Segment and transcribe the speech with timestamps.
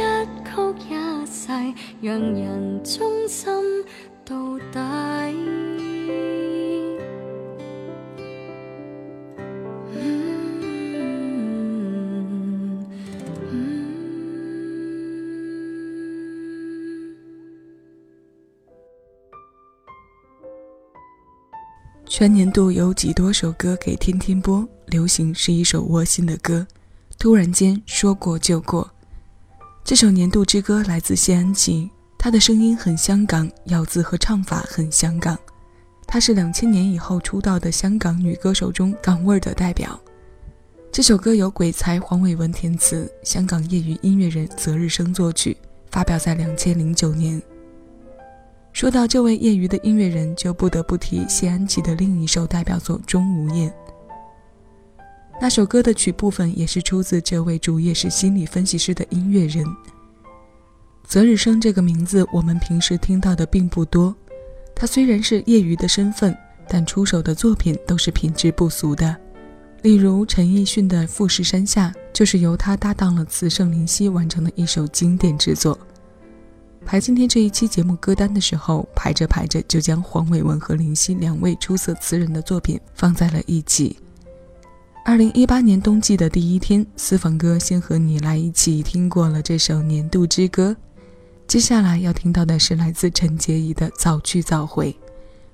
[0.00, 1.52] 曲一世，
[2.00, 3.52] 让人忠心
[4.24, 4.80] 到底？
[22.06, 24.68] 全年度有几多首歌给天天播？
[24.86, 26.66] 流行是一首窝心的歌。
[27.18, 28.90] 突然间说过就过。
[29.82, 35.36] 这首年度之歌来自谢安琪，她的声音很香港，咬字和唱法很香港。
[36.06, 39.98] 她是两千年以后出道的香港女歌手中港味儿的代表。
[40.92, 45.56] 这首歌由鬼才黄伟文填词，香港业余音乐人择日生作曲，
[45.90, 47.40] 发表在两千零九年。
[48.72, 53.68] 说到这位业余的音乐人，就不得不提谢安琪的另一首代表作《钟无艳》。
[55.42, 59.64] 那首歌的曲部分也是出自这位主业是心理分析师的音乐人。
[61.02, 64.14] 泽日生这个名字，我们平时听到的并不多。
[64.74, 66.36] 他虽然是业余的身份，
[66.68, 69.16] 但出手的作品都是品质不俗的。
[69.80, 75.76] 例如陈奕迅的《富士山下》，就是由他搭档了词圣林夕完成的一首经典之作。
[76.84, 83.96] 排今天这一期节目歌单的时候，排着排着就将黄伟文和林夕两位出色词人的作品放在了一起。
[85.02, 90.76] 二零一八年冬季的第一天，私房歌先和你来一起听过了这首年度之歌。
[91.48, 94.92] 接下来要听到的是来自陈洁仪的《早去早回》，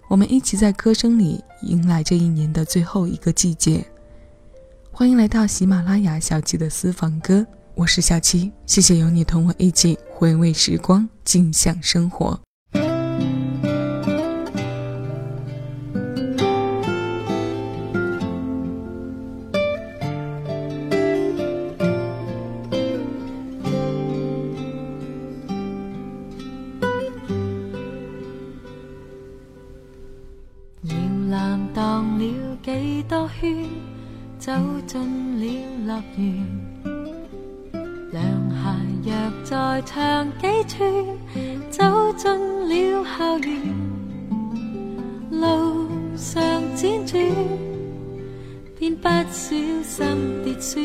[0.08, 3.86] 我们一起在歌声里迎来这一年的最后一个季节。
[4.90, 12.38] 欢迎来到喜马拉雅小七的私房歌，我是小七，谢谢有你同我一起回味时光，静享生活。
[32.66, 33.64] 几多圈
[34.40, 34.52] 走
[34.88, 35.00] 进
[35.38, 35.46] 了
[35.86, 36.44] 乐园，
[38.10, 38.20] 凉
[38.50, 38.66] 鞋
[39.04, 39.12] 若
[39.44, 41.06] 再长几寸，
[41.70, 42.28] 走进
[42.68, 43.62] 了校园，
[45.30, 45.86] 路
[46.16, 46.42] 上
[46.74, 47.22] 辗转，
[48.76, 49.54] 便不小
[49.84, 50.04] 心
[50.42, 50.82] 跌损，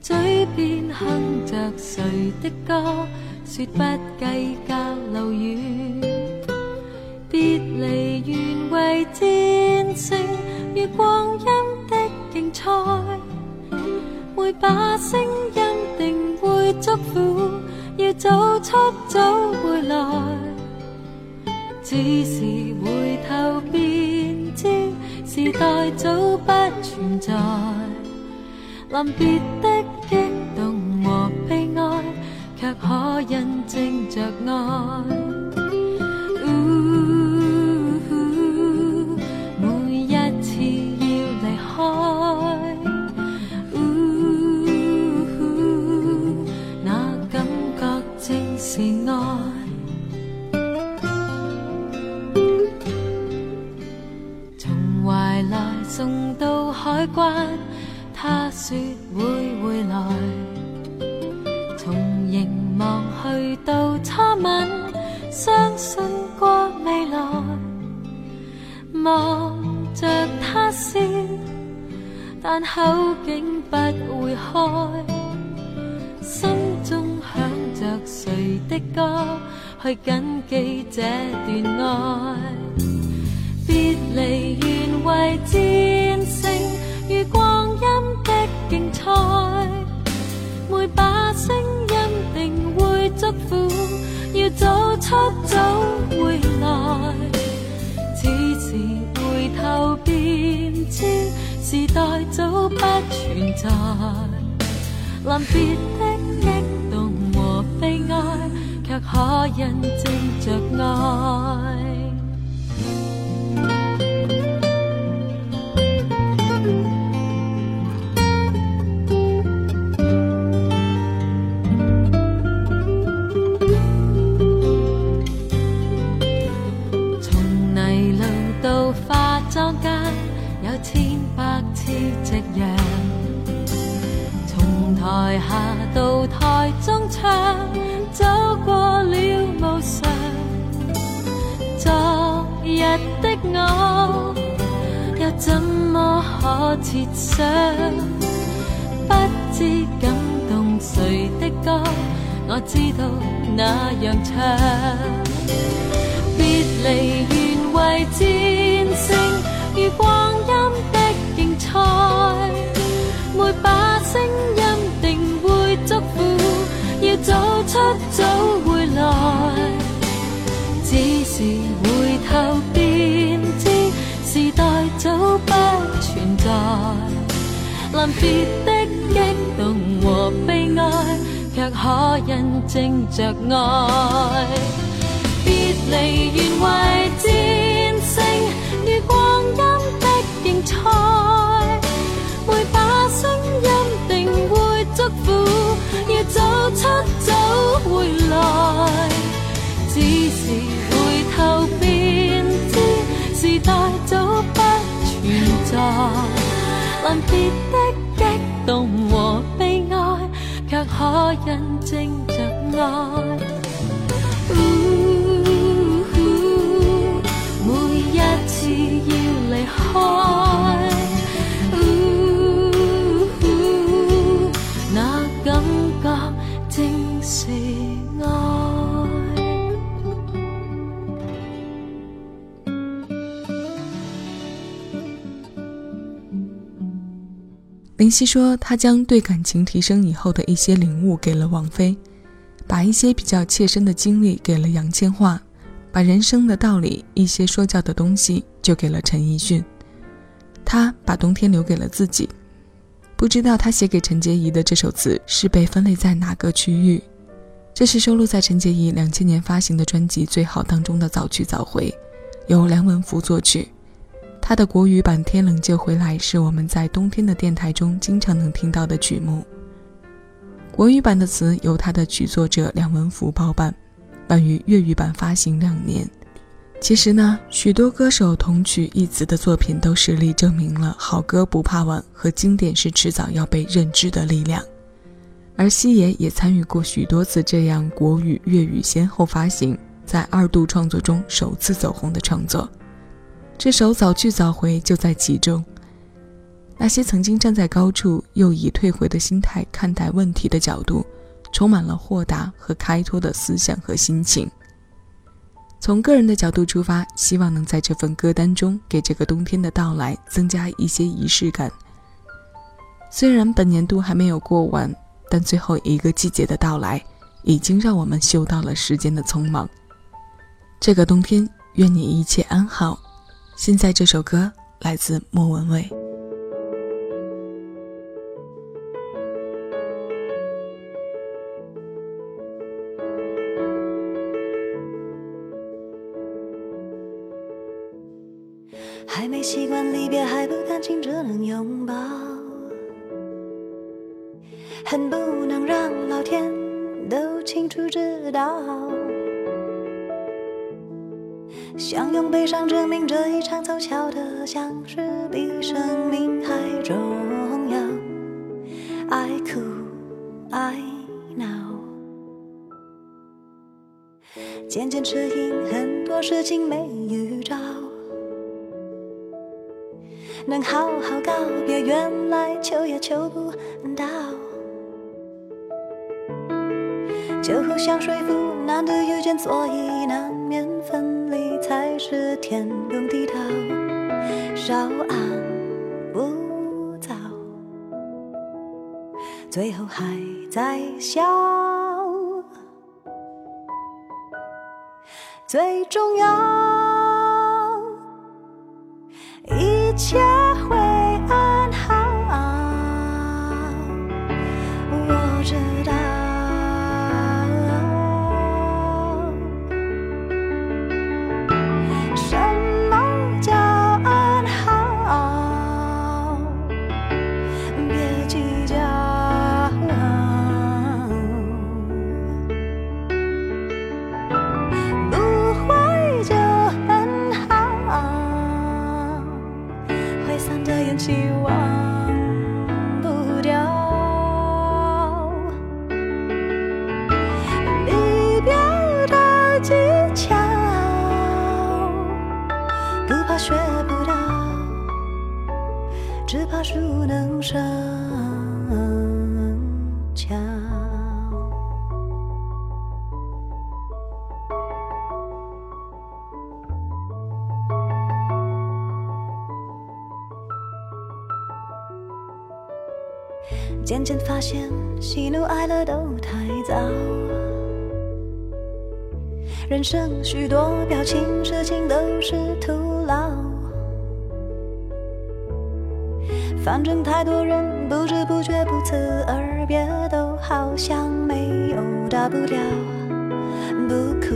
[0.00, 2.00] 嘴边哼着谁
[2.40, 3.08] 的歌，
[3.44, 3.82] 说不
[4.20, 6.05] 计较路远，
[10.96, 11.46] 光阴
[11.88, 11.96] 的
[12.32, 12.52] 竞。
[12.52, 12.72] 赛，
[14.36, 15.20] 每把声
[15.54, 15.62] 音
[15.96, 17.50] 定会祝福，
[17.96, 18.28] 要走
[18.58, 19.96] 出早回来。
[21.84, 22.40] 只是
[22.82, 24.66] 回头便知，
[25.24, 26.52] 时代早不
[26.82, 27.32] 存在。
[28.88, 30.16] 临别的激
[30.56, 32.02] 动和悲哀，
[32.56, 35.04] 却可印证着爱
[58.18, 58.76] 他说
[59.14, 59.22] 会
[59.62, 59.94] 回来，
[61.76, 61.94] 从
[62.30, 62.48] 凝
[62.78, 64.68] 望去到初吻，
[65.30, 66.02] 相信
[66.38, 67.18] 过未来，
[69.04, 69.56] 望
[69.94, 70.06] 着
[70.40, 70.98] 他笑，
[72.42, 72.82] 但口
[73.24, 74.60] 竟不会开，
[76.22, 76.48] 心
[76.82, 79.24] 中响着谁的歌，
[79.82, 81.02] 去谨记这
[81.46, 82.36] 段爱，
[83.66, 86.05] 别离原为战
[90.68, 91.56] 每把声
[91.88, 91.94] 音
[92.34, 93.56] 定会祝福，
[94.32, 94.66] 要走
[95.00, 95.14] 出
[95.44, 95.56] 早
[96.10, 97.14] 回来。
[98.16, 98.28] 此
[98.60, 98.76] 时
[99.14, 101.30] 回头便知，
[101.62, 103.68] 时代早不存在。
[105.24, 105.54] 临别
[105.98, 106.02] 的
[106.40, 106.44] 激
[106.90, 106.94] 动
[107.34, 108.14] 和悲哀，
[108.84, 109.60] 却可印
[110.02, 110.04] 证
[110.40, 110.46] 着
[110.82, 110.84] 爱
[135.36, 137.58] 台下到台中唱，
[138.10, 138.24] 走
[138.64, 139.16] 过了
[139.58, 140.10] 无常。
[141.78, 141.92] 昨
[142.64, 142.80] 日
[143.20, 144.34] 的我，
[145.20, 147.46] 又怎么可设想？
[149.06, 149.14] 不
[149.52, 150.10] 知感
[150.48, 151.82] 动谁的歌，
[152.48, 153.04] 我知道
[153.54, 154.34] 那样唱。
[156.38, 157.34] 别离原
[157.74, 158.18] 为战
[158.96, 159.06] 胜，
[159.74, 160.48] 如光阴
[160.92, 160.94] 的
[161.36, 161.74] 竞赛，
[163.36, 164.14] 每把声
[164.56, 164.65] 音。
[167.28, 167.78] 要走出
[168.10, 168.24] 早
[168.64, 169.00] 回来。
[170.84, 171.42] 只是
[171.82, 173.64] 回头便知，
[174.24, 174.64] 时代
[174.98, 175.10] 早
[175.44, 175.52] 不
[176.00, 176.44] 存在。
[177.92, 178.68] 临别的
[179.12, 179.14] 激
[179.58, 179.60] 动
[180.02, 180.82] 和悲哀，
[181.54, 184.46] 却可印证着爱。
[185.44, 186.45] 别离
[207.22, 207.84] 便知，时代
[208.66, 208.82] 早不存在。
[208.82, 209.14] 临别的激动和
[209.58, 209.94] 悲哀，
[210.68, 210.94] 却可
[211.46, 211.48] 印
[211.84, 211.94] 证
[212.26, 212.34] 着
[212.76, 212.80] 爱。
[217.64, 217.70] 每
[218.12, 218.56] 一次
[219.06, 219.12] 要
[219.50, 219.94] 离开，
[224.94, 224.96] 那
[225.44, 225.48] 感
[226.02, 226.04] 觉
[226.68, 226.76] 正
[227.22, 227.36] 是
[228.22, 228.24] 爱。
[237.96, 241.96] 林夕说，他将对感情提升以后的一些领悟给了王菲，
[242.66, 245.38] 把一些比较切身的经历给了杨千嬅，
[245.90, 249.64] 把人生的道理、一些说教的东西就给了陈奕迅。
[250.62, 252.28] 他把冬天留给了自己。
[253.16, 257.02] 不知道他写给陈洁仪的这首词是被分类在哪个区域？
[257.72, 261.88] 这是收录在陈洁仪两千年发行的专辑《最好》当中的《早去早回》，
[262.46, 263.68] 由梁文福作曲。
[264.48, 269.44] 他的国语版《天冷就回来》是我们在冬天的电台中经常能听到的曲目。
[270.70, 273.74] 国语版的词由他的曲作者梁文福包办，
[274.28, 276.08] 晚于粤语版发行两年。
[276.80, 284.62] 其实呢，许多歌手同曲异词的作品都实力证明了好歌不怕晚和经典是迟早要被认知的力量。
[285.56, 292.70] 而西野也参与过许多次这样国语、粤语先后发行，在二度创作中首次走红的创作。
[293.58, 295.64] 这首《早去早回》就在其中。
[296.76, 301.04] 那些曾经站在高处又以退回的心态看待问题的角度，
[301.52, 304.48] 充满了豁达和开拓的思想和心情。
[305.80, 311.70] 从个人的角度出发，希望能在这份歌单中给这个冬天的到来增加一些仪式感。
[313.10, 314.94] 虽然本年度还没有过完，
[315.30, 317.02] 但最后一个季节的到来，
[317.42, 319.68] 已经让我们嗅到了时间的匆忙。
[320.78, 322.98] 这个冬天，愿你一切安好。
[323.56, 325.88] 现在这首歌来自莫文蔚。
[339.06, 341.94] 还没习惯离别，还不甘心只能拥抱，
[344.84, 346.44] 恨不能让老天
[347.08, 348.62] 都清楚知道。
[351.76, 354.96] 想用悲伤证明这一场凑巧的相识
[355.30, 356.96] 比生命还重
[357.68, 357.78] 要。
[359.10, 359.60] 爱哭
[360.50, 360.74] 爱
[361.36, 361.46] 闹，
[364.66, 367.54] 渐渐适应很多事情没预兆，
[370.46, 371.32] 能好好告
[371.66, 373.52] 别，原来求也求不
[373.94, 374.06] 到，
[377.42, 378.32] 就互相说服，
[378.66, 379.95] 难得遇见，所以。
[382.48, 383.34] 天公地道，
[384.54, 384.76] 稍
[385.08, 385.18] 安
[386.12, 387.12] 不躁，
[389.50, 390.16] 最后还
[390.48, 391.24] 在笑。
[395.48, 397.80] 最重要，
[399.46, 400.16] 一切
[463.86, 464.68] 渐渐发现，
[465.00, 466.74] 喜怒哀乐都太早。
[469.70, 472.72] 人生许多表情、事情都是徒
[473.06, 473.30] 劳。
[476.64, 478.96] 反正太多人不知不觉不辞
[479.28, 482.58] 而别，都好像没有大不了。
[483.88, 484.34] 不哭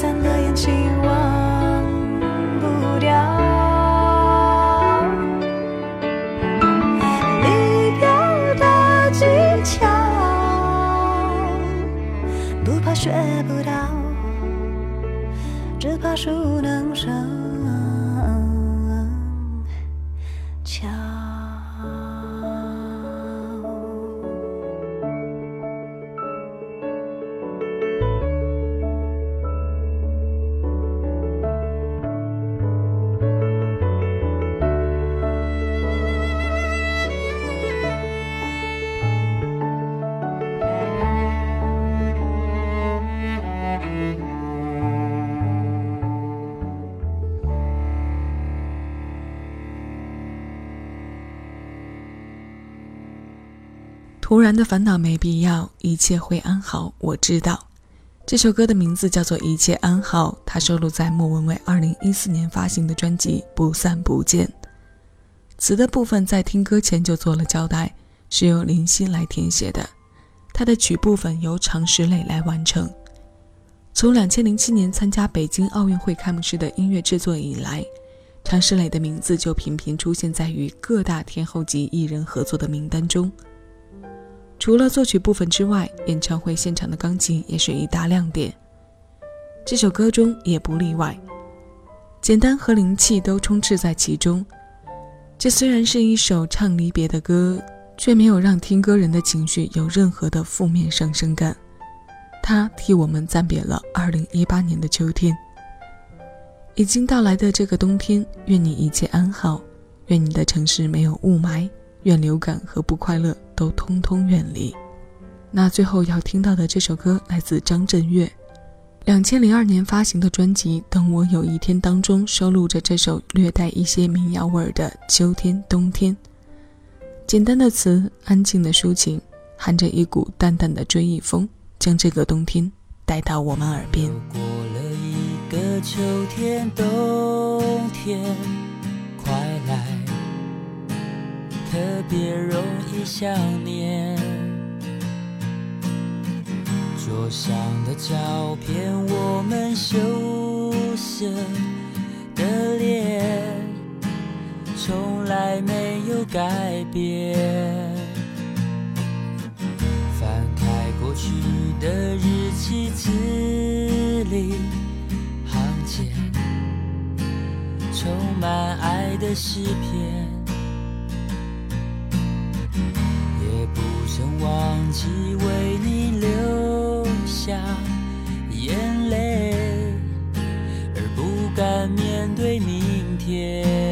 [0.00, 1.82] 散了眼睛忘
[2.60, 3.10] 不掉。
[7.42, 8.06] 离别
[8.60, 9.24] 的技
[9.64, 9.88] 巧
[12.64, 13.10] 不怕学
[13.48, 13.72] 不到
[15.80, 17.27] 只怕熟能生。
[54.28, 56.92] 突然的烦恼没必要，一切会安好。
[56.98, 57.66] 我知道，
[58.26, 64.46] 这首歌的名字叫做《一切安好》，它收录在莫文蔚2014年发行的专辑《不散不见》。
[65.56, 67.94] 词的部分在听歌前就做了交代，
[68.28, 69.88] 是由林夕来填写的，
[70.52, 72.86] 他的曲部分由常石磊来完成。
[73.94, 77.82] 从2007年参加北京奥运会开幕式的音乐制作以来，
[78.44, 83.32] 常石磊的名字就频频出现在与各大天后级艺人合作的名单中。
[84.58, 88.52] 除了作曲部分之外，演唱会现场的钢琴也是一大亮点。
[89.64, 91.18] 这首歌中也不例外，
[92.20, 94.44] 简单和灵气都充斥在其中。
[95.38, 97.62] 这虽然是一首唱离别的歌，
[97.96, 101.56] 却没有让听歌人的情绪有任何的负面上升感。
[102.42, 105.36] 它替我们暂别了2018年的秋天。
[106.74, 109.60] 已经到来的这个冬天，愿你一切安好，
[110.06, 111.68] 愿你的城市没有雾霾。
[112.04, 114.72] 愿流感和不快乐都通通远离。
[115.50, 118.30] 那最后要听到的这首歌来自张震岳，
[119.04, 126.16] 两千零二年发行的专辑《等我有一天》当中收录着这首略带一些民谣味儿的《秋天冬天》。
[127.26, 129.20] 简单的词，安静的抒情，
[129.56, 131.48] 含着一股淡淡的追忆风，
[131.80, 132.70] 将这个冬天
[133.04, 134.08] 带到我们耳边。
[134.30, 135.98] 过了一个秋
[136.30, 137.60] 天冬
[137.92, 138.36] 天，
[139.24, 139.57] 快。
[141.70, 141.76] 特
[142.08, 143.30] 别容易想
[143.62, 144.16] 念，
[147.04, 147.54] 桌上
[147.84, 151.26] 的照片，我们羞涩
[152.34, 153.22] 的脸，
[154.76, 157.36] 从来没有改变。
[160.18, 160.64] 翻开
[161.02, 161.28] 过去
[161.78, 163.10] 的日记，字
[164.30, 164.54] 里
[165.46, 166.06] 行间，
[167.92, 170.37] 充满爱的诗篇。
[174.18, 177.56] 曾忘记为你流下
[178.50, 179.54] 眼泪，
[180.96, 183.87] 而不敢面对明天。